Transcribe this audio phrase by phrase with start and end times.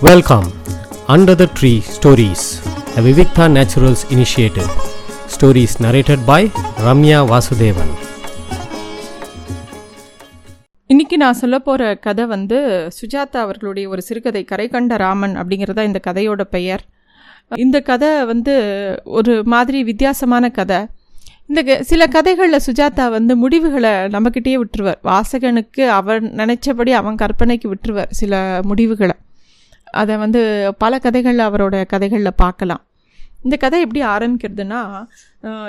[0.00, 0.44] Welcome
[1.08, 4.70] under the tree stories a Vivikta Naturals initiative.
[5.40, 6.50] Stories narrated by
[6.86, 7.90] Ramya Vasudevan
[10.86, 16.40] இன்னைக்கு நான் சொல்ல போகிற கதை வந்து சுஜாதா அவர்களுடைய ஒரு சிறுகதை கரைகண்ட ராமன் அப்படிங்கிறதா இந்த கதையோட
[16.40, 16.84] பெயர்.
[17.54, 20.86] இந்த கதை வந்து ஒரு மாதிரி வித்தியாசமான கதை.
[21.46, 25.00] இந்த க- சில கதைகளில் சுஜாதா வந்து முடிவுகளை நம்மக்கிட்டேயே விட்டுருவார்.
[25.04, 29.14] வாசகனுக்கு அவன் நினச்சபடி அவன் கற்பனைக்கு விட்டுருவார் சில முடிவுகளை.
[29.90, 32.84] அதை வந்து பல கதைகளில் அவரோட கதைகளில் பார்க்கலாம்.
[33.42, 35.06] இந்த கதை எப்படி ஆரம்பிக்கிறதுனா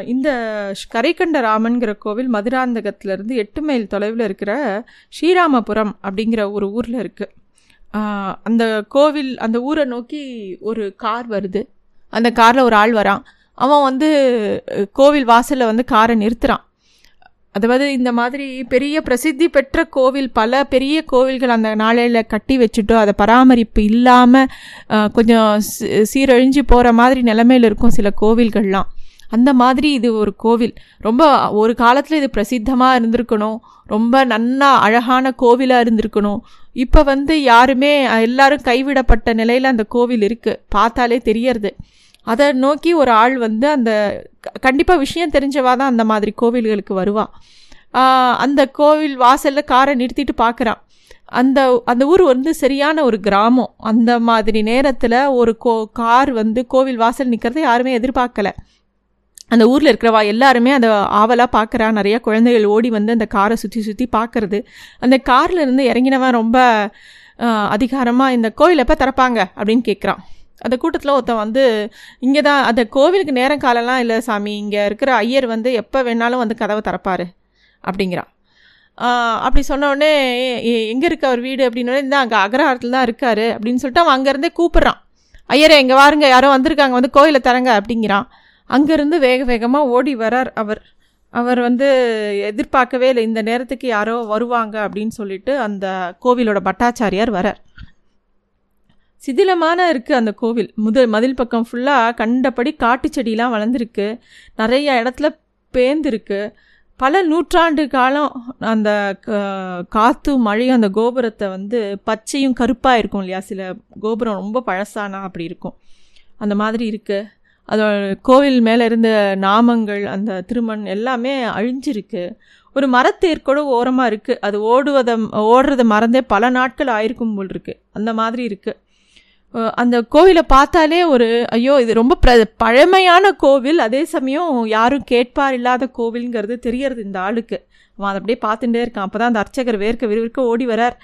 [0.05, 0.29] இந்த
[0.71, 8.83] ஷ்- கரைக்கண்ட ராமன்கிற கோவில் மதுராந்தகத்திலேருந்து எட்டு மைல் தொலைவில் இருக்கிற ஸ்ரீராமபுரம் அப்படிங்கிற ஒரு ஊரில் இருக்குது அந்த
[8.87, 11.67] கோவில் அந்த ஊரை நோக்கி ஒரு கார் வருது.
[12.09, 13.21] அந்த காரில் ஒரு ஆள் வரான்.
[13.53, 14.09] அவன் வந்து
[14.93, 16.63] கோவில் வாசலில் வந்து காரை நிறுத்துகிறான்
[17.55, 23.13] அதாவது இந்த மாதிரி பெரிய பிரசித்தி பெற்ற கோவில் பல பெரிய கோவில்கள் அந்த நாளையில் கட்டி வச்சுட்டோ அதை
[23.21, 24.51] பராமரிப்பு இல்லாமல்
[25.17, 25.49] கொஞ்சம்
[26.11, 28.89] சீரழிஞ்சு போகிற மாதிரி நிலமையில் இருக்கும் சில கோவில்கள்லாம்.
[29.35, 30.73] அந்த மாதிரி இது ஒரு கோவில்.
[31.07, 31.23] ரொம்ப
[31.61, 33.59] ஒரு காலத்தில் இது பிரசித்தமாக இருந்திருக்கணும்.
[33.93, 36.41] ரொம்ப நன்னா அழகான கோவிலாக இருந்திருக்கணும்.
[36.83, 37.93] இப்போ வந்து யாருமே
[38.27, 41.71] எல்லாரும் கைவிடப்பட்ட நிலையில் அந்த கோவில் இருக்குது பார்த்தாலே தெரியறது.
[42.23, 44.23] அதை நோக்கி ஒரு ஆள் வந்து அந்த
[44.59, 47.29] கண்டிப்பாக விஷயம் தெரிஞ்சவா தான் அந்த மாதிரி கோவில்களுக்கு வருவாள்
[48.37, 50.77] அந்த கோவில் வாசலில் காரை நிறுத்திட்டு பார்க்குறான்
[51.25, 53.75] அந்த அந்த ஊர் வந்து சரியான ஒரு கிராமம்.
[53.77, 58.51] அந்த மாதிரி நேரத்தில் ஒரு கோ கார் வந்து கோவில் வாசல் நிற்கிறத யாருமே எதிர்பார்க்கல
[59.47, 64.09] அந்த ஊரில் இருக்கிறவா எல்லாருமே அதை ஆவலாக பார்க்குறா நிறையா குழந்தைகள் ஓடி வந்து அந்த காரை சுற்றி சுற்றி
[64.11, 64.65] பார்க்குறது
[64.99, 66.89] அந்த காரில் இருந்து இறங்கினவன் ரொம்ப
[67.69, 70.17] அதிகாரமாக இந்த கோயில் எப்போ திறப்பாங்க அப்படின்னு கேட்குறான்
[70.65, 71.63] அந்த கூட்டத்தில் ஒருத்தன் வந்து
[72.25, 76.59] இங்கே தான் அந்த கோவிலுக்கு நேரம் காலம்லாம் இல்லை சாமி இங்கே இருக்கிற ஐயர் வந்து எப்போ வேணாலும் வந்து
[76.61, 77.25] கதவை திறப்பார்
[77.83, 78.29] அப்படிங்கிறான்.
[79.45, 80.11] அப்படி சொன்னோடனே
[80.93, 81.63] எங்கே இருக்கு அவர் வீடு?
[81.67, 84.99] அப்படின்னோடனே இந்த அங்கே அக்ரஹாரத்தில் தான் இருக்கார் அப்படின்னு சொல்லிட்டு அவன் அங்கேருந்தே கூப்பிட்றான்.
[85.49, 88.27] ஐயரே இங்கே வாருங்க யாரோ வந்திருக்காங்க வந்து கோயிலை தரங்க அப்படிங்கிறான்.
[88.69, 90.81] அங்கேருந்து வேக வேகமாக ஓடி வரார் அவர்.
[91.39, 91.87] அவர் வந்து
[92.49, 95.85] எதிர்பார்க்கவே இல்லை இந்த நேரத்துக்கு யாரோ வருவாங்க அப்படின்னு சொல்லிட்டு அந்த
[96.25, 97.59] கோவிலோட பட்டாச்சாரியார் வரார்.
[99.25, 100.73] சிதிலமான இருக்குது அந்த கோவில்.
[100.85, 104.19] முத மதில் பக்கம் ஃபுல்லாக கண்டபடி காட்டு செடியெலாம் வளர்ந்துருக்கு.
[104.55, 105.37] நிறைய இடத்துல
[105.73, 106.53] பேந்திருக்கு
[106.97, 113.41] பல நூற்றாண்டு காலம் அந்த க- மழையும் அந்த கோபுரத்தை வந்து பச்சையும் கருப்பாக இருக்கும் இல்லையா?
[113.41, 115.73] சில கோபுரம் ரொம்ப பழசானா அப்படி இருக்கும்.
[116.37, 117.25] அந்த மாதிரி இருக்குது
[117.69, 122.35] அதோட கோவில் மேலே இருந்த நாமங்கள் அந்த திருமண் எல்லாமே அழிஞ்சிருக்கு.
[122.75, 128.13] ஒரு மரத்தேர் கூட ஓரமாக இருக்குது அது ஓடுவதை ஓடுறதை மறந்தே பல நாட்கள் ஆயிருக்கும் போல் இருக்குது அந்த
[128.13, 128.75] மாதிரி இருக்குது
[129.81, 132.31] அந்த கோவிலை பார்த்தாலே ஒரு ஐயோ இது ரொம்ப பிர
[132.63, 133.79] பழமையான கோவில்.
[133.87, 137.57] அதே சமயம் யாரும் கேட்பார் இல்லாத கோவில்ங்கிறது தெரியறது இந்த ஆளுக்கு.
[137.97, 139.07] அவன் அதை அப்படியே பார்த்துட்டே இருக்கான்.
[139.07, 140.95] அப்போ தான் அந்த அர்ச்சகர் வேர்க்க விறுவிற்க ஓடி வரார்.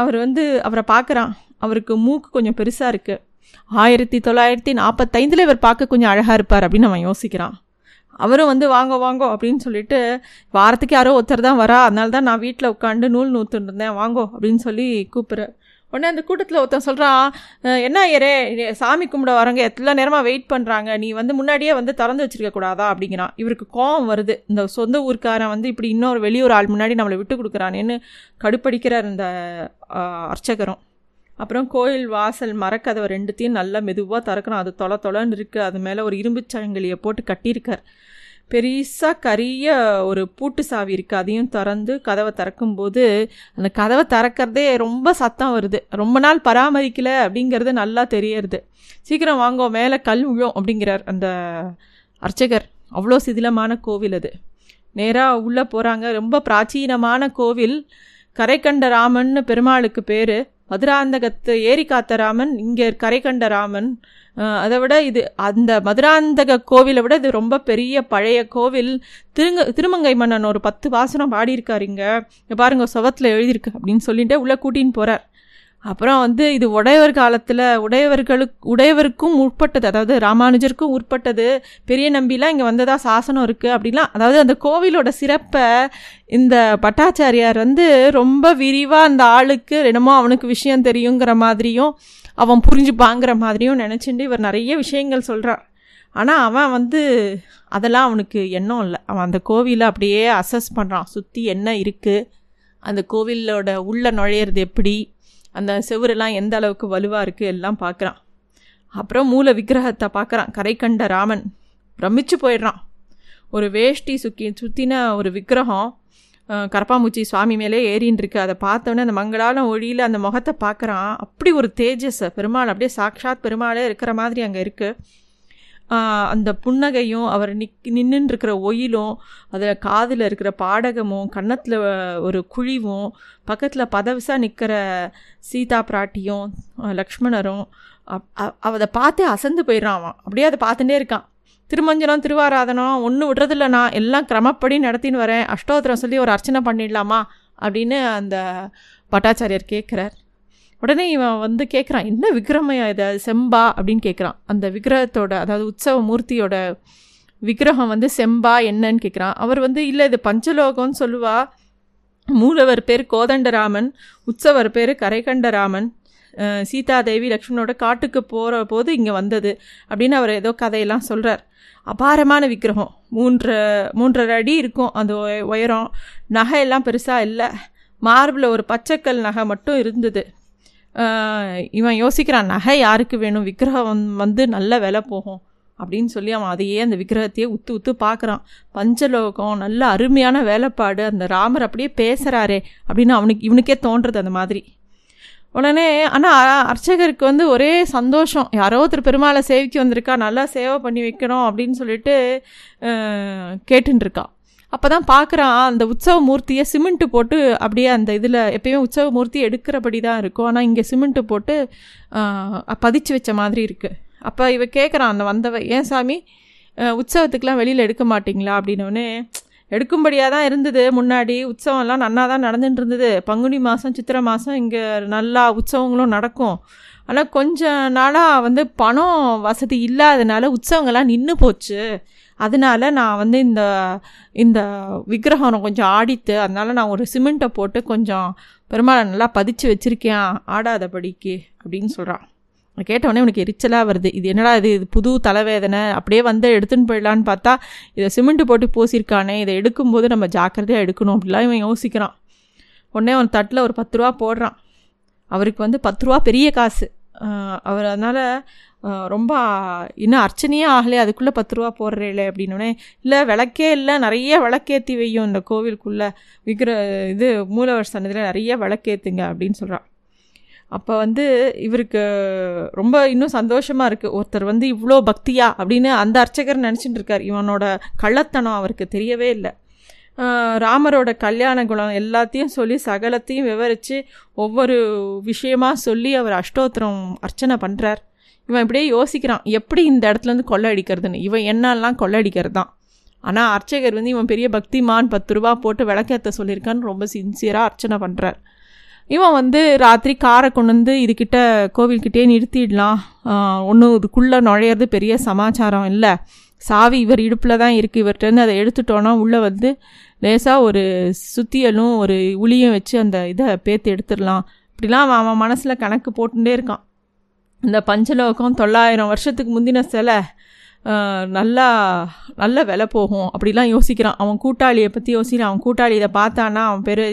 [0.00, 1.32] அவர் வந்து அவரை பார்க்குறான்.
[1.64, 3.22] அவருக்கு மூக்கு கொஞ்சம் பெருசாக இருக்குது
[3.70, 7.54] ஆயிரத்தி தொள்ளாயிரத்தி நாற்பத்தைந்தில் இவர் பார்க்க கொஞ்சம் அழகாக இருப்பார் அப்படின்னு அவன் யோசிக்கிறான்.
[8.24, 9.98] அவரும் வந்து வாங்க வாங்கோ அப்படின்னு சொல்லிட்டு
[10.56, 11.78] வாரத்துக்கு யாரோ ஒருத்தர் தான் வரா.
[11.86, 15.52] அதனால தான் நான் வீட்டில் உட்காந்து நூல் நூற்றுருந்தேன் வாங்கோ அப்படின்னு சொல்லி கூப்பிட்றேன்
[15.92, 17.32] உடனே அந்த கூட்டத்தில் ஒருத்தன் சொல்கிறான்
[17.86, 18.32] என்ன ஐயரே
[18.80, 22.86] சாமி கும்பிட வரவங்க எத்தனை நேரமாக வெயிட் பண்ணுறாங்க நீ வந்து முன்னாடியே வந்து திறந்து வச்சிருக்க கூடாதா?
[22.92, 23.32] அப்படிங்கிறான்.
[23.42, 24.36] இவருக்கு கோவம் வருது.
[24.50, 27.96] இந்த சொந்த ஊர்க்காரன் வந்து இப்படி இன்னொரு வெளியூர் ஆள் முன்னாடி நம்மளை விட்டு கொடுக்குறானேன்னு
[28.44, 29.26] கடுப்படிக்கிறார் இந்த
[30.32, 30.80] அர்ச்சகரும்.
[31.42, 34.60] அப்புறம் கோயில் வாசல் மரக்கதவை ரெண்டுத்தையும் நல்லா மெதுவாக திறக்கணும்.
[34.62, 37.82] அது தொலை தொலைன்னு இருக்குது அது மேலே ஒரு இரும்பு சங்கிலியை போட்டு கட்டியிருக்கார்.
[38.50, 39.74] பெருசாக கரிய
[40.04, 45.78] ஒரு பூட்டு சாவி இருக்குது அதையும் திறந்து கதவை திறக்கும்போது அந்த கதவை திறக்கிறதே ரொம்ப சத்தம் வருது.
[45.90, 48.66] ரொம்ப நாள் பராமரிக்கலை அப்படிங்கிறது நல்லா தெரியறது.
[49.02, 51.26] சீக்கிரம் வாங்கோ மேலே கல் விழும் அப்படிங்கிறார் அந்த
[52.18, 52.66] அர்ச்சகர்.
[52.94, 54.32] அவ்வளோ சிதிலமான கோவில் அது.
[54.92, 57.88] நேராக உள்ளே போகிறாங்க ரொம்ப பிராச்சீனமான கோவில்.
[58.38, 60.36] கரைக்கண்ட ராமன்னு பெருமாளுக்கு பேர்.
[60.70, 63.88] மதுராந்தகத்து ஏரி காத்த ராமன் இங்கே கரைக்கண்ட ராமன்.
[64.64, 68.92] அதை விட இது அந்த மதுராந்தக கோவிலை விட இது ரொம்ப பெரிய பழைய கோவில்.
[69.36, 72.10] திருங்க திருமங்கை மன்னன் ஒரு பத்து வாசனம் பாடியிருக்காரு இங்கே.
[72.62, 75.24] பாருங்க சுவத்தில் எழுதியிருக்கு அப்படின்னு சொல்லிட்டு உள்ளே கூட்டின்னு போகிறார்
[75.84, 81.46] அப்புறம் வந்து இது உடையவர் காலத்தில் உடையவர்களுக்கு உடையவருக்கும் உட்பட்டது அதாவது ராமானுஜருக்கும் உட்பட்டது.
[81.90, 85.64] பெரிய நம்பிலாம் இங்கே வந்ததா சாசனம் இருக்குது அப்படிலாம் அதாவது அந்த கோவிலோட சிறப்பை
[86.38, 87.86] இந்த பட்டாச்சாரியார் வந்து
[88.18, 91.94] ரொம்ப விரிவாக அந்த ஆளுக்கு என்னமோ அவனுக்கு விஷயம் தெரியுங்கிற மாதிரியும்
[92.34, 95.62] அவன் புரிஞ்சுப்பாங்கிற மாதிரியும் நினச்சிட்டு இவர் நிறைய விஷயங்கள் சொல்கிறார்
[96.14, 97.00] ஆனால் அவன் வந்து
[97.72, 99.00] அதெல்லாம் அவனுக்கு எண்ணம் இல்லை.
[99.06, 102.26] அவன் அந்த கோவிலை அப்படியே அசஸ் பண்ணுறான் சுற்றி என்ன இருக்குது
[102.82, 104.94] அந்த கோவிலோட உள்ளே நுழையிறது எப்படி?
[105.58, 108.18] அந்த செவரெல்லாம் எந்த அளவுக்கு வலுவாக இருக்குது எல்லாம் பார்க்குறான்
[108.94, 111.42] அப்புறம் மூல விக்கிரகத்தை பார்க்குறான் கரை கண்ட ராமன்.
[111.98, 112.78] பிரமிச்சு போயிடுறான்.
[113.56, 115.88] ஒரு வேஷ்டி சுக்கி சுற்றின ஒரு விக்கிரகம்
[116.74, 118.38] கரப்பாம்பூச்சி சுவாமி மேலே ஏறின்னு இருக்கு.
[118.44, 122.22] அதை பார்த்தோன்னே அந்த மங்களாலம் ஒளியில் அந்த முகத்தை பார்க்குறான் அப்படி ஒரு தேஜஸ்.
[122.38, 124.96] பெருமாள் அப்படியே சாக்ஷாத் பெருமாளே இருக்கிற மாதிரி அங்கே இருக்குது
[126.26, 129.16] அந்த புன்னகையும் அவர் நிக் நின்றுன்னு இருக்கிற ஒயிலும்
[129.50, 131.76] அதில் காதில் இருக்கிற பாடகமும் கன்னத்தில்
[132.18, 133.10] ஒரு குழிவும்
[133.44, 134.72] பக்கத்தில் பதவிசாக நிற்கிற
[135.38, 136.48] சீதா பிராட்டியும்
[136.82, 137.64] லக்ஷ்மணரும்
[138.06, 140.12] அப்- அதை பார்த்தே அசந்து போயிடுறான் அவன்.
[140.16, 141.24] அப்படியே அதை பார்த்துட்டே இருக்கான்.
[141.66, 145.54] திருமஞ்சனம் திருவாராதனம் ஒன்றும் விடுறதில்ல நான் எல்லாம் கிரமப்படி நடத்தின்னு வரேன்.
[145.54, 147.22] அஷ்டோத்திரம் சொல்லி ஒரு அர்ச்சனை பண்ணிடலாமா?
[147.62, 148.68] அப்படின்னு அந்த
[149.12, 150.10] பட்டாச்சாரியர் கேட்குறார்
[150.82, 153.06] உடனே இவன் வந்து கேட்குறான் என்ன விக்ரமையா இதை?
[153.26, 153.62] செம்பா?
[153.78, 156.54] அப்படின்னு கேட்குறான் அந்த விக்கிரகத்தோட அதாவது உற்சவ மூர்த்தியோட
[157.42, 161.36] விக்கிரகம் வந்து செம்பா என்னன்னு கேட்குறான் அவர் வந்து இல்லை இது பஞ்சலோகம்னு சொல்லுவா.
[162.28, 163.88] மூலவர் பேர் கோதண்டராமன்
[164.28, 165.86] உற்சவர் பேர் கரைகண்டராமன்.
[166.70, 169.52] சீதாதேவி லக்ஷ்மணோட காட்டுக்கு போகிற போது இங்கே வந்தது
[169.90, 171.42] அப்படின்னு அவர் ஏதோ கதையெல்லாம் சொல்கிறார்
[171.86, 172.92] அபாரமான விக்கிரகம்.
[173.16, 173.54] மூன்று
[173.98, 175.14] மூன்றரை அடி இருக்கும் அந்த
[175.52, 175.88] உயரம்.
[176.36, 177.48] நகையெல்லாம் பெருசாக இல்லை.
[178.02, 180.22] மார்பில் ஒரு பச்சைக்கல் நகை மட்டும் இருந்தது.
[181.70, 183.42] இவன் யோசிக்கிறான் நகை யாருக்கு வேணும்?
[183.42, 185.40] விக்கிரகம் வந்து- நல்ல விலை போகும்.
[185.78, 188.40] அப்படின்னு சொல்லி அவன் அதையே அந்த விக்கிரகத்தையே உத்து உத்து பார்க்குறான்.
[188.74, 191.04] பஞ்சலோகம் நல்ல அருமையான வேலைப்பாடு.
[191.04, 194.64] அந்த ராமர் அப்படியே பேசுகிறாரே அப்படின்னு அவனுக்கு இவனுக்கே தோன்றுறது அந்த மாதிரி.
[195.52, 198.48] உடனே ஆனால் அர்ச்சகருக்கு வந்து ஒரே சந்தோஷம்.
[198.50, 202.42] யாரோ ஒருத்தர் பெருமாளை சேவிக்க வந்திருக்கா நல்லா சேவை பண்ணி வைக்கணும் அப்படின்னு சொல்லிட்டு
[203.70, 204.38] கேட்டுருக்கான்
[204.74, 209.98] அப்போ தான் பார்க்குறான் அந்த உற்சவ மூர்த்தியை சிமெண்ட்டு போட்டு அப்படியே அந்த இதில் எப்பயுமே உற்சவ மூர்த்தி எடுக்கிறபடி
[210.06, 210.48] தான் இருக்கும்.
[210.50, 211.54] ஆனால் இங்கே சிமெண்ட்டு போட்டு
[212.84, 216.16] பதிச்சு வச்ச மாதிரி இருக்குது அப்போ இவ கேட்குறான் அந்த வந்தவ ஏன் சாமி
[217.00, 218.54] உற்சவத்துக்கெலாம் வெளியில் எடுக்க மாட்டிங்களா?
[218.60, 219.06] அப்படின்னோடனே
[219.76, 220.82] எடுக்கும்படியாக தான் இருந்தது.
[220.98, 224.82] முன்னாடி உற்சவம்லாம் நன்னா தான் நடந்துட்டு இருந்தது பங்குனி மாதம் சித்திரை மாதம் இங்கே
[225.14, 226.56] நல்லா உற்சவங்களும் நடக்கும்.
[227.08, 231.80] ஆனால் கொஞ்ச நாளாக வந்து பணம் வசதி இல்லாதனால உற்சவங்கள்லாம் நின்று போச்சு.
[232.44, 233.62] அதனால நான் வந்து இந்த
[234.44, 234.60] இந்த
[235.06, 238.28] விக்கிரகம் கொஞ்சம் ஆடித்து அதனால் நான் ஒரு சிமெண்ட்டை போட்டு கொஞ்சம்
[238.70, 242.24] பெருமாளை நல்லா பதிச்சு வச்சுருக்கேன் ஆடாதபடிக்கு அப்படின்னு சொல்கிறான்
[242.88, 244.10] கேட்டவொடனே உனக்கு எரிச்சலாக வருது.
[244.18, 244.68] இது என்னடா இது?
[244.72, 245.80] இது புது தலைவேதனை.
[245.90, 247.52] அப்படியே வந்து எடுத்துன்னு போயிடலான்னு பார்த்தா
[247.94, 252.14] இதை சிமெண்ட்டு போட்டு பூசியிருக்கானே இதை எடுக்கும்போது நம்ம ஜாக்கிரதையாக எடுக்கணும் அப்படிலாம் இவன் யோசிக்கிறான்.
[252.94, 254.56] உடனே அவன் தட்டில் ஒரு பத்து ரூபா போடுறான்.
[255.30, 256.86] அவருக்கு வந்து பத்து ரூபா பெரிய காசு.
[257.62, 258.22] அவர் அதனால்
[258.82, 259.32] ரொம்ப
[259.94, 262.70] இன்னும் அர்ச்சனையே ஆகலையே அதுக்குள்ளே பத்து ரூபா போடுறேலே அப்படின்னோடனே
[263.02, 266.08] இல்லை விளக்கே இல்லை நிறைய விளக்கேற்றி வையும் இந்த கோவிலுக்குள்ளே.
[266.46, 266.70] விக்கிர
[267.10, 269.86] இது மூலவர் சன்னதியில் நிறைய விளக்கேற்றுங்க அப்படின்னு சொல்கிறான்
[270.72, 271.24] அப்போ வந்து
[271.66, 272.02] இவருக்கு
[272.70, 277.24] ரொம்ப இன்னும் சந்தோஷமாக இருக்குது ஒருத்தர் வந்து இவ்வளோ பக்தியா அப்படின்னு அந்த அர்ச்சகர் நினச்சிட்டு இருக்கார்.
[277.30, 277.64] இவனோட
[278.02, 279.52] கள்ளத்தனம் அவருக்கு தெரியவே இல்லை.
[280.64, 283.96] ராமரோட கல்யாண குணம் எல்லாத்தையும் சொல்லி சகலத்தையும் விவரித்து
[284.34, 284.76] ஒவ்வொரு
[285.24, 288.00] விஷயமாக சொல்லி அவர் அஷ்டோத்திரம் அர்ச்சனை பண்ணுறார்
[288.48, 291.18] இவன் இப்படியே யோசிக்கிறான் எப்படி இந்த இடத்துலேருந்து கொள்ளை அடிக்கிறதுன்னு.
[291.28, 292.70] இவன் என்னெல்லாம் கொள்ளை அடிக்கிறது தான்
[293.24, 298.38] ஆனால் அர்ச்சகர் வந்து இவன் பெரிய பக்திமான் பத்து ரூபா போட்டு விளக்கேற்ற சொல்லியிருக்கான்னு ரொம்ப சின்சியராக அர்ச்சனை பண்ணுறார்
[299.14, 301.38] இவன் வந்து ராத்திரி காரை கொண்டு வந்து இதுக்கிட்ட
[301.76, 302.98] கோவில்கிட்டே நிறுத்திடலாம்.
[303.70, 306.12] ஒன்றும் இதுக்குள்ளே நுழையிறது பெரிய சமாச்சாரம் இல்லை.
[306.62, 309.68] சாவி இவர் இடுப்பில் தான் இருக்குது இவர்கிட்டருந்து அதை எடுத்துட்டோன்னா உள்ளே வந்து
[310.24, 310.82] லேசாக ஒரு
[311.34, 314.44] சுத்தியலும் ஒரு உளியும் வச்சு அந்த இதை பேத்து எடுத்துடலாம்.
[314.74, 316.82] இப்படிலாம் அவன் அவன் மனசில் கணக்கு போட்டுட்டே இருக்கான்.
[317.66, 320.18] இந்த பஞ்சலோகம் தொள்ளாயிரம் வருஷத்துக்கு முந்தின சிலை
[321.36, 321.66] நல்லா
[322.42, 324.18] நல்ல விலை போகும் அப்படிலாம் யோசிக்கிறான்.
[324.22, 325.50] அவன் கூட்டாளியை பற்றி யோசிக்கிறான்.
[325.50, 327.04] அவன் கூட்டாளி இதை பார்த்தானா அவன் பேர்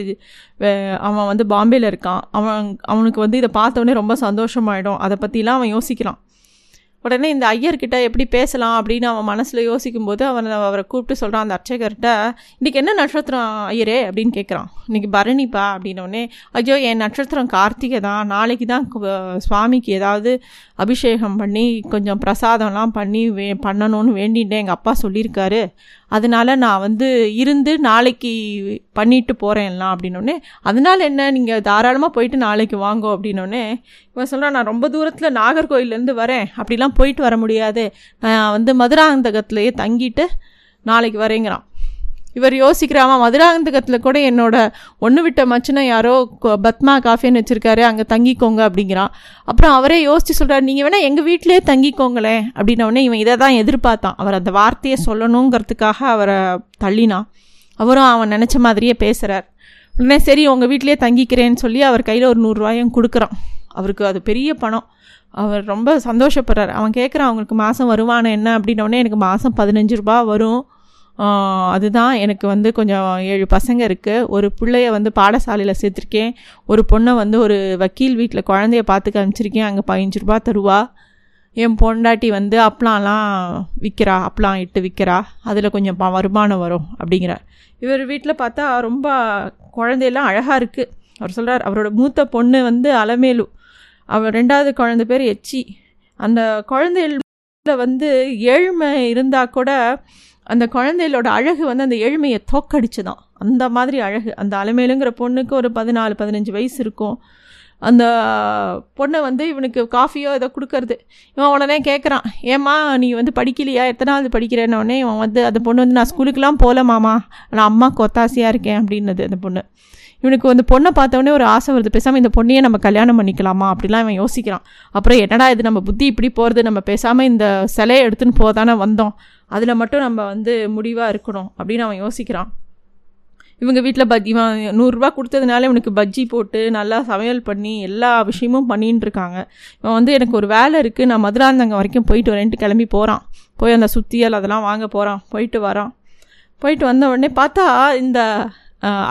[1.07, 2.21] அவன் வந்து பாம்பேயில் இருக்கான்.
[2.39, 4.99] அவன் அவனுக்கு வந்து இதை பார்த்தோன்னே ரொம்ப சந்தோஷமாயிடும்.
[5.05, 6.19] அதை பற்றிலாம் அவன் யோசிக்கிறான்.
[7.05, 12.09] உடனே இந்த ஐயர்கிட்ட எப்படி பேசலாம் அப்படின்னு அவன் மனசில் யோசிக்கும்போது அவன் அவரை கூப்பிட்டு சொல்கிறான் அந்த அர்ச்சகர்கிட்ட
[12.59, 13.97] இன்றைக்கி என்ன நட்சத்திரம் ஐயரே?
[14.07, 15.65] அப்படின்னு கேட்குறான் இன்றைக்கி பரணிப்பா?
[15.75, 18.27] அப்படின்னோடனே ஐயோ என் நட்சத்திரம் கார்த்திகை தான்.
[18.27, 18.87] நாளைக்கு தான்
[19.45, 20.31] சுவாமிக்கு ஏதாவது
[20.75, 25.61] அபிஷேகம் பண்ணி கொஞ்சம் பிரசாதம்லாம் பண்ணி வே பண்ணணும்னு வேண்டிட்டு எங்கள் அப்பா சொல்லியிருக்காரு.
[26.15, 28.33] அதனால நான் வந்து இருந்து நாளைக்கு
[28.93, 30.35] பண்ணிட்டு போகிறேன் எல்லாம் அப்படின்னோடனே
[30.69, 31.31] அதனால் என்ன?
[31.37, 33.09] நீங்கள் தாராளமாக போயிட்டு நாளைக்கு வாங்கோ.
[33.15, 33.63] அப்படின்னோடனே
[34.17, 36.45] இவன் சொல்கிறான் நான் ரொம்ப தூரத்தில் நாகர்கோயிலேருந்து வரேன்.
[36.59, 37.83] அப்படிலாம் போயிட்டு வர முடியாது.
[38.23, 40.23] நான் வந்து மதுராந்தகத்திலேயே தங்கிட்டு
[40.89, 41.63] நாளைக்கு வரேங்கிறான்.
[42.37, 44.55] இவர் யோசிக்கிறாமா மதுராந்தகத்தில் கூட என்னோட
[45.05, 46.13] ஒன்று விட்ட மச்சினை யாரோ
[46.65, 47.83] பத்மா காஃபேன்னு வச்சுருக்காரு.
[47.89, 49.11] அங்கே தங்கிக்கோங்க அப்படிங்கிறான்.
[49.51, 52.43] அப்புறம் அவரே யோசிச்சு சொல்கிறார் நீங்கள் வேணால் எங்கள் வீட்டிலே தங்கிக்கோங்களேன்.
[52.57, 54.17] அப்படின்னோடனே இவன் இதை தான் எதிர்பார்த்தான்.
[54.23, 56.39] அவர் அந்த வார்த்தையை சொல்லணுங்கிறதுக்காக அவரை
[56.85, 57.27] தள்ளினான்.
[57.79, 59.45] அவரும் அவன் நினச்ச மாதிரியே பேசுகிறார்
[59.99, 63.35] உடனே சரி உங்கள் வீட்டிலேயே தங்கிக்கிறேன்னு சொல்லி அவர் கையில் ஒரு நூறுரூவாயும் கொடுக்குறான்.
[63.77, 64.85] அவருக்கு அது பெரிய பணம்.
[65.29, 66.67] அவர் ரொம்ப சந்தோஷப்படுறார்.
[66.67, 68.57] அவன் கேட்குறான் அவங்களுக்கு மாதம் வருமானம் என்ன?
[68.57, 70.65] அப்படின்னோடனே எனக்கு மாதம் பதினஞ்சு ரூபா வரும்.
[71.69, 76.33] அதுதான் எனக்கு வந்து கொஞ்சம் ஏழு பசங்க இருக்குது ஒரு பிள்ளைய வந்து பாடசாலையில் சேர்த்துருக்கேன்.
[76.65, 79.63] ஒரு பொண்ணை வந்து ஒரு வக்கீல் வீட்டில் குழந்தைய பார்த்துக்க அனுப்பிச்சிருக்கேன்.
[79.63, 81.05] அங்கே பதினஞ்சு ரூபா தருவா.
[81.53, 87.45] என் பொண்டாட்டி வந்து அப்லாம்லாம் விற்கிறா அப்பளம் இட்டு விற்கிறா அதில் கொஞ்சம் ப- வருமானம் வரும் அப்படிங்கிறார்.
[87.79, 89.11] இவர் வீட்டில் பார்த்தா ரொம்ப
[89.71, 93.45] குழந்தையெல்லாம் அழகாக இருக்குது அவர் சொல்கிறார் அவரோட மூத்த பொண்ணு வந்து அலமேலு.
[94.07, 95.61] அவள் ரெண்டாவது குழந்த பேர் எச்சி.
[96.19, 97.17] அந்த குழந்தைகள
[97.77, 99.71] வந்து ஏழ்மை இருந்தால் கூட
[100.43, 103.21] அந்த குழந்தைகளோட அழகு வந்து அந்த ஏழ்மையை தோக்கடிச்சுதான்.
[103.33, 104.35] அந்த மாதிரி அழகு.
[104.35, 107.17] அந்த அலைமையிலுங்கிற பொண்ணுக்கு ஒரு பதினாலு பதினஞ்சு வயசு இருக்கும்.
[107.79, 108.03] அந்த
[108.97, 110.95] பொண்ணை வந்து இவனுக்கு காஃபியோ ஏதோ கொடுக்கறது.
[111.35, 113.85] இவன் உடனே கேட்குறான் ஏம்மா நீ வந்து படிக்கலையா?
[113.85, 117.13] எத்தனாவது படிக்கிறேன்னு உடனே இவன் வந்து அந்த பொண்ணு வந்து நான் ஸ்கூலுக்கெலாம் போகல மாமா.
[117.49, 119.63] நான் அம்மாவுக்கு ஒத்தாசையாக இருக்கேன் அப்படின்னது அந்த பொண்ணு.
[120.19, 121.89] இவனுக்கு வந்து பொண்ணை பார்த்தவொடனே ஒரு ஆசை வருது.
[121.91, 123.67] பேசாமல் இந்த பொண்ணையே நம்ம கல்யாணம் பண்ணிக்கலாமா?
[123.73, 124.63] அப்படிலாம் இவன் யோசிக்கிறான்.
[124.91, 125.61] அப்புறம் என்னடா இது?
[125.61, 129.13] நம்ம புத்தி இப்படி போகிறது நம்ம பேசாமல் இந்த சிலையை எடுத்துன்னு போதானே வந்தோம்.
[129.51, 132.49] அதில் மட்டும் நம்ம வந்து முடிவாக இருக்கணும் அப்படின்னு அவன் யோசிக்கிறான்.
[133.61, 139.05] இவங்க வீட்டில் பஜ்ஜி இவன் நூறுரூவா கொடுத்ததுனால இவனுக்கு பஜ்ஜி போட்டு நல்லா சமையல் பண்ணி எல்லா விஷயமும் பண்ணின்னு
[139.05, 139.37] இருக்காங்க.
[139.81, 143.23] இவன் வந்து எனக்கு ஒரு வேலை இருக்குது நான் மதுராந்தங்க வரைக்கும் போயிட்டு வரேன்ட்டு கிளம்பி போகிறான்
[143.55, 145.91] போய் அந்த சுத்தியல் அதெல்லாம் வாங்க போகிறான் போயிட்டு வரான்.
[146.61, 147.65] போயிட்டு வந்த உடனே பார்த்தா
[148.03, 148.19] இந்த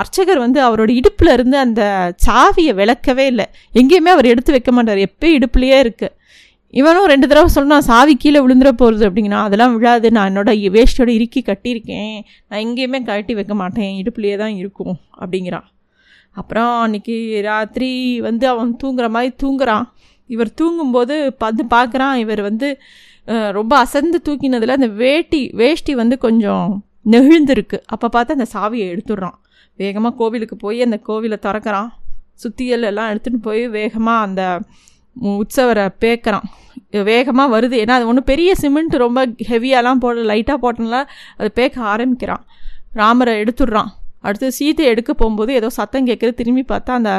[0.01, 1.83] அர்ச்சகர் வந்து அவரோட இடுப்பில் இருந்து அந்த
[2.27, 3.47] சாவியை விளக்கவே இல்லை.
[3.81, 5.01] எங்கேயுமே அவர் எடுத்து வைக்க மாட்டார்.
[5.09, 6.15] எப்பயும் இடுப்புலையே இருக்குது
[6.81, 10.09] இவனும் ரெண்டு தடவை சொன்னான் சாவி கீழே விழுந்துட போகிறது அப்படிங்கன்னா அதெல்லாம் விழாது.
[10.17, 12.17] நான் என்னோட வேஷ்டியோட இறுக்கி கட்டியிருக்கேன்.
[12.49, 13.93] நான் எங்கேயுமே கட்டி வைக்க மாட்டேன்.
[14.01, 14.97] இடுப்புலையே தான் இருக்கும்.
[15.21, 15.67] அப்படிங்கிறான்
[16.41, 17.17] அப்புறம் அன்றைக்கி
[17.49, 17.91] ராத்திரி
[18.29, 19.87] வந்து அவன் தூங்குற மாதிரி தூங்குறான்.
[20.35, 22.17] இவர் தூங்கும்போது பார்த்து பார்க்குறான்.
[22.25, 22.69] இவர் வந்து
[23.59, 26.67] ரொம்ப அசந்து தூக்கினதில் அந்த வேட்டி வேஷ்டி வந்து கொஞ்சம்
[27.15, 27.79] நெகிழ்ந்துருக்கு.
[27.95, 29.37] அப்போ பார்த்து அந்த சாவியை எடுத்துடுறான்.
[29.77, 31.91] வேகமாக கோவிலுக்கு போய் அந்த கோவிலை திறக்கிறான்.
[32.43, 34.43] சுத்தியல் எல்லாம் எடுத்துகிட்டு போய் வேகமாக அந்த
[35.23, 36.47] உற்சவரை பேக்கிறான்.
[37.11, 37.77] வேகமாக வருது.
[37.83, 40.99] ஏன்னா அது ஒன்றும் பெரிய சிமெண்ட் ரொம்ப ஹெவியாலாம் போட லைட்டாக போட்டனால
[41.37, 42.45] அது பேக்க ஆரம்பிக்கிறான்.
[43.01, 43.91] ராமரை எடுத்துடுறான்.
[44.27, 47.13] அடுத்து சீத்தை எடுக்க போகும்போது ஏதோ சத்தம் கேட்குறது திரும்பி பார்த்தா அந்த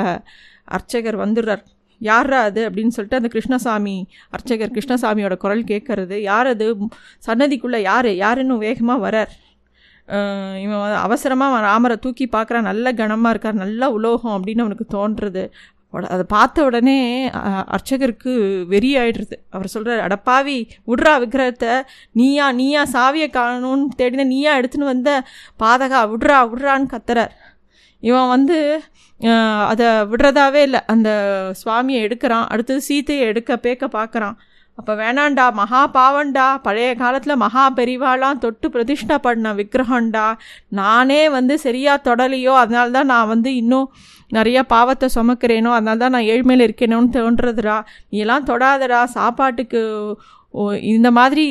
[0.76, 1.64] அர்ச்சகர் வந்துடுறார்.
[2.02, 3.94] யாரா அது அப்படின்னு சொல்லிட்டு அந்த கிருஷ்ணசாமி
[4.36, 6.66] அர்ச்சகர் கிருஷ்ணசாமியோட குரல் கேட்கறது யார் அது?
[7.28, 8.10] சன்னதிக்குள்ளே யார்?
[8.16, 9.32] யாருன்னு வேகமாக வரார்
[10.62, 15.52] இவன் வந்து அவசரமாக ராமரை தூக்கி பார்க்குறான் நல்ல கனமாக இருக்கார் நல்ல உலோகம் அப்படின்னு அவனுக்கு தோன்றுறது.
[15.94, 21.82] உட- அதை பார்த்த உடனே அர்ச்சகருக்கு வெறி ஆயிடுறது அவர் சொல்கிறார் அடப்பாவி விட்றா விக்கிரகத்தை.
[22.12, 25.24] நீயா நீயா சாவியை காணணும்னு தேடின நீயா எடுத்துன்னு வந்த
[25.60, 27.30] பாதகா விட்றா விட்றான்னு கத்துறார்.
[28.00, 28.82] இவன் வந்து
[29.68, 30.80] அதை விடுறதாவே இல்லை.
[30.86, 34.34] அந்த சுவாமியை எடுக்கிறான் அடுத்தது சீத்தையை எடுக்க பேக்க பார்க்குறான்.
[34.78, 40.26] அப்போ வேணாண்டா மகா பாவண்டா பழைய காலத்தில் மகா பெரிவாலாம் தொட்டு பிரதிஷ்டா பண்ண விக்கிரகண்டா.
[40.80, 43.88] நானே வந்து சரியாக தொடலையோ அதனால தான் நான் வந்து இன்னும்
[44.32, 47.78] நிறைய பாவத்தை சுமக்கிறேனோ அதனால தான் நான் ஏழ்மையில் இருக்கேனோன்னு தோன்றதுடா.
[48.10, 49.82] நீ எல்லாம் தொடாதடா சாப்பாட்டுக்கு
[50.54, 51.46] ஓ, இந்த மாதிரி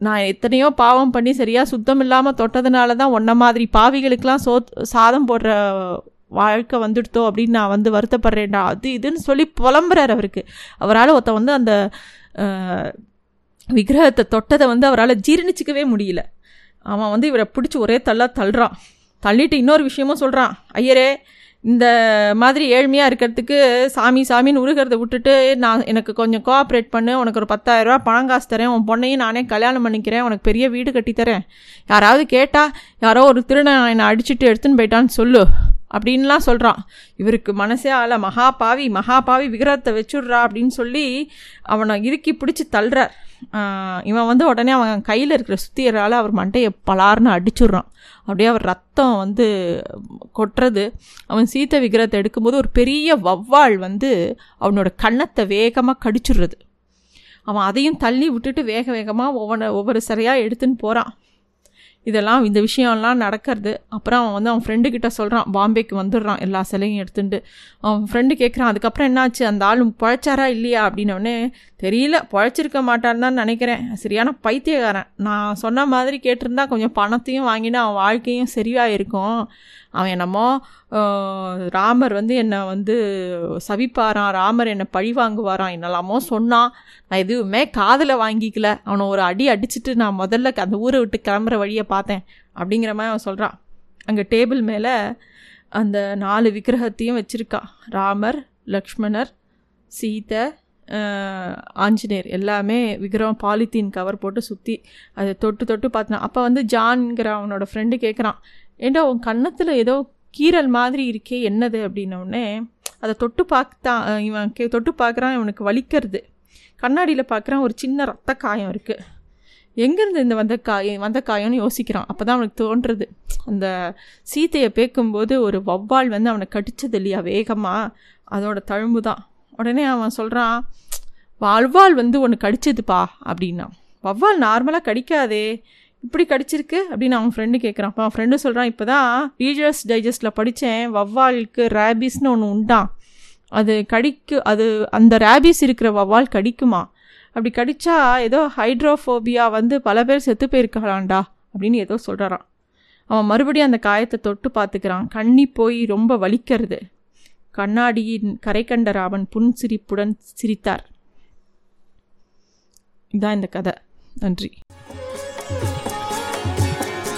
[0.00, 4.52] நான் எத்தனையோ பாவம் பண்ணி சரியாக சுத்தம் இல்லாமல் தொட்டதுனால தான் ஒன்றை மாதிரி பாவிகளுக்கெல்லாம் சோ
[4.92, 5.50] சாதம் போடுற
[6.28, 8.62] வாழ்க்கை வந்துடுத்தோ அப்படின்னு நான் வந்து வருத்தப்படுறேன்டா.
[8.72, 10.42] அது இதுன்னு சொல்லி புலம்புறார் அவருக்கு.
[10.78, 11.72] அவரால் ஒருத்தன் வந்து அந்த
[13.68, 16.20] விக்கிரகத்தை தொட்டதை வந்து அவரால் ஜீரணிச்சிக்கவே முடியல.
[16.92, 18.76] அவன் வந்து இவரை பிடிச்சி ஒரே தள்ளா தள்ளுறான்.
[19.22, 21.08] தள்ளிட்டு இன்னொரு விஷயமும் சொல்கிறான் ஐயரே
[21.64, 21.86] இந்த
[22.40, 23.56] மாதிரி ஏழ்மையாக இருக்கிறதுக்கு
[23.94, 25.32] சாமி சாமின்னு உருகிறத விட்டுட்டு
[25.64, 27.12] நான் எனக்கு கொஞ்சம் கோஆப்ரேட் பண்ணு.
[27.20, 28.72] உனக்கு ஒரு பத்தாயிரரூபா பணம் காசு தரேன்.
[28.74, 30.24] உன் பொண்ணையும் நானே கல்யாணம் பண்ணிக்கிறேன்.
[30.26, 31.42] உனக்கு பெரிய வீடு கட்டித்தரேன்.
[31.92, 32.70] யாராவது கேட்டால்
[33.06, 35.42] யாரோ ஒரு திருடன் என்னை அடிச்சிட்டு எடுத்துன்னு போயிட்டான்னு சொல்லு.
[35.94, 36.80] அப்படின்லாம் சொல்கிறான்
[37.20, 41.04] இவருக்கு மனசே ஆள மகாபாவி பாவி மகா பாவி விக்கிரகத்தை வச்சுடுறா அப்படின்னு சொல்லி
[41.74, 43.12] அவனை இறுக்கி பிடிச்சி தள்ளுறார்.
[44.10, 47.88] இவன் வந்து உடனே அவன் கையில் இருக்கிற சுத்தியரால் அவர் மண்டையை பலார்னு அடிச்சுடுறான்.
[48.26, 49.46] அப்படியே அவர் ரத்தம் வந்து
[50.38, 50.84] கொட்டுறது.
[51.26, 54.10] அவன் சீத்த விக்கிரத்தை எடுக்கும்போது ஒரு பெரிய வவ்வாள் வந்து
[54.60, 56.58] அவனோட கன்னத்தை வேகமாக கடிச்சுடுறது.
[57.48, 61.12] அவன் அதையும் தள்ளி விட்டுட்டு வேக வேகமாக ஒவ்வொன்று ஒவ்வொரு சரியாக எடுத்துன்னு போகிறான்
[62.08, 63.72] இதெல்லாம் இந்த விஷயம்லாம் நடக்கிறது.
[63.88, 67.38] அப்புறம் அவன் வந்து அவன் ஃப்ரெண்டு கிட்ட சொல்கிறான் பாம்பேக்கு வந்துடுறான் எல்லா சிலையும் எடுத்துட்டு
[67.80, 69.42] அவன் ஃப்ரெண்டு கேட்குறான் அதுக்கப்புறம் என்னாச்சு?
[69.42, 70.82] அந்த ஆள் பழைச்சாரா இல்லையா?
[70.88, 71.34] அப்படின்னோடனே
[71.82, 73.82] தெரியல பழைச்சிருக்க மாட்டான்னு தான் நினைக்கிறேன்.
[73.94, 75.08] சரியான பைத்தியக்காரன்.
[75.28, 79.40] நான் சொன்ன மாதிரி கேட்டிருந்தா கொஞ்சம் பணத்தையும் வாங்கினா அவன் வாழ்க்கையும் சரியாக இருக்கும்
[79.94, 80.46] அவன் என்னமோ
[81.76, 82.94] ராமர் வந்து என்னை வந்து
[83.68, 86.70] சவிப்பாரான் ராமர் என்னை பழி வாங்குவாரான் என்னெல்லாமோ சொன்னான்.
[87.08, 88.68] நான் எதுவுமே காதில் வாங்கிக்கல.
[88.88, 92.22] அவனை ஒரு அடி அடிச்சுட்டு நான் முதல்ல அந்த ஊரை விட்டு கிளம்புற வழியை பார்த்தேன்.
[92.58, 93.56] அப்படிங்கிற மாதிரி அவன் சொல்கிறான்
[94.08, 94.94] அங்கே டேபிள் மேலே
[95.80, 97.60] அந்த நாலு விக்கிரகத்தையும் வச்சுருக்கா.
[97.96, 98.38] ராமர்
[98.74, 99.30] லக்ஷ்மணர்
[99.92, 100.44] சீதை
[101.84, 102.28] ஆஞ்சநேயர்.
[102.36, 104.74] எல்லாமே விக்கிரகம் பாலித்தீன் கவர் போட்டு சுற்றி
[105.18, 108.38] அதை தொட்டு தொட்டு பார்த்தான் அப்போ வந்து ஜான்ங்கிற அவனோட ஃப்ரெண்டு கேட்குறான்
[108.80, 109.94] ஏண்டா உன் கன்னத்தில் ஏதோ
[110.36, 112.44] கீறல் மாதிரி இருக்கே என்னது அப்படின்னோடனே
[113.02, 113.92] அதை தொட்டு பார்த்தா
[114.28, 116.20] இவன் கே தொட்டு பார்க்குறான் இவனுக்கு வலிக்கிறது.
[116.80, 119.04] கண்ணாடியில் பார்க்குறான் ஒரு சின்ன ரத்த காயம் இருக்குது
[119.76, 122.06] எங்கேருந்து இந்த வந்த காயம் வந்த காயம்னு யோசிக்கிறான்.
[122.10, 123.06] அப்போ தான் அவனுக்கு தோன்றுறது.
[123.50, 123.66] அந்த
[124.32, 127.92] சீத்தையை பேக்கும்போது ஒரு வவ்வால் வந்து அவனை கடிச்சது இல்லையா வேகமாக
[128.30, 129.20] அதோட தழும்பு தான்
[129.58, 130.58] உடனே அவன் சொல்கிறான்
[131.40, 133.66] வவ்வால் வந்து ஒன்று கடிச்சதுப்பா அப்படின்னா
[134.04, 135.44] வவ்வால் நார்மலாக கடிக்காதே.
[136.02, 140.90] இப்படி கடிச்சிருக்கு அப்படின்னு அவன் ஃப்ரெண்டு கேட்குறான் அப்போ அவன் ஃப்ரெண்டு சொல்கிறான் இப்போ தான் ரீஜர்ஸ் டைஜஸ்டில் படித்தேன்
[140.90, 142.88] வவ்வாலுக்கு ரேபிஸ்னு ஒன்று உண்டான்
[143.52, 146.80] அது கடிக்கு அது அந்த ரேபிஸ் இருக்கிற வவ்வால் கடிக்குமா?
[147.36, 151.20] அப்படி கடிச்சா ஏதோ ஹைட்ரோஃபோபியா வந்து பல பேர் செத்து போயிருக்கலாம்டா
[151.54, 152.44] அப்படின்னு ஏதோ சொல்கிறான்
[153.10, 155.08] அவன் மறுபடியும் அந்த காயத்தை தொட்டு பார்த்துக்கிறான்.
[155.08, 156.78] கண்ணி போய் ரொம்ப வலிக்கிறது.
[157.54, 160.84] கண்ணாடியின் கரை கண்ட ராவன் புன்சிரிப்புடன் சிரித்தார்.
[163.12, 163.72] இதான் இந்த கதை.
[164.18, 164.50] நன்றி.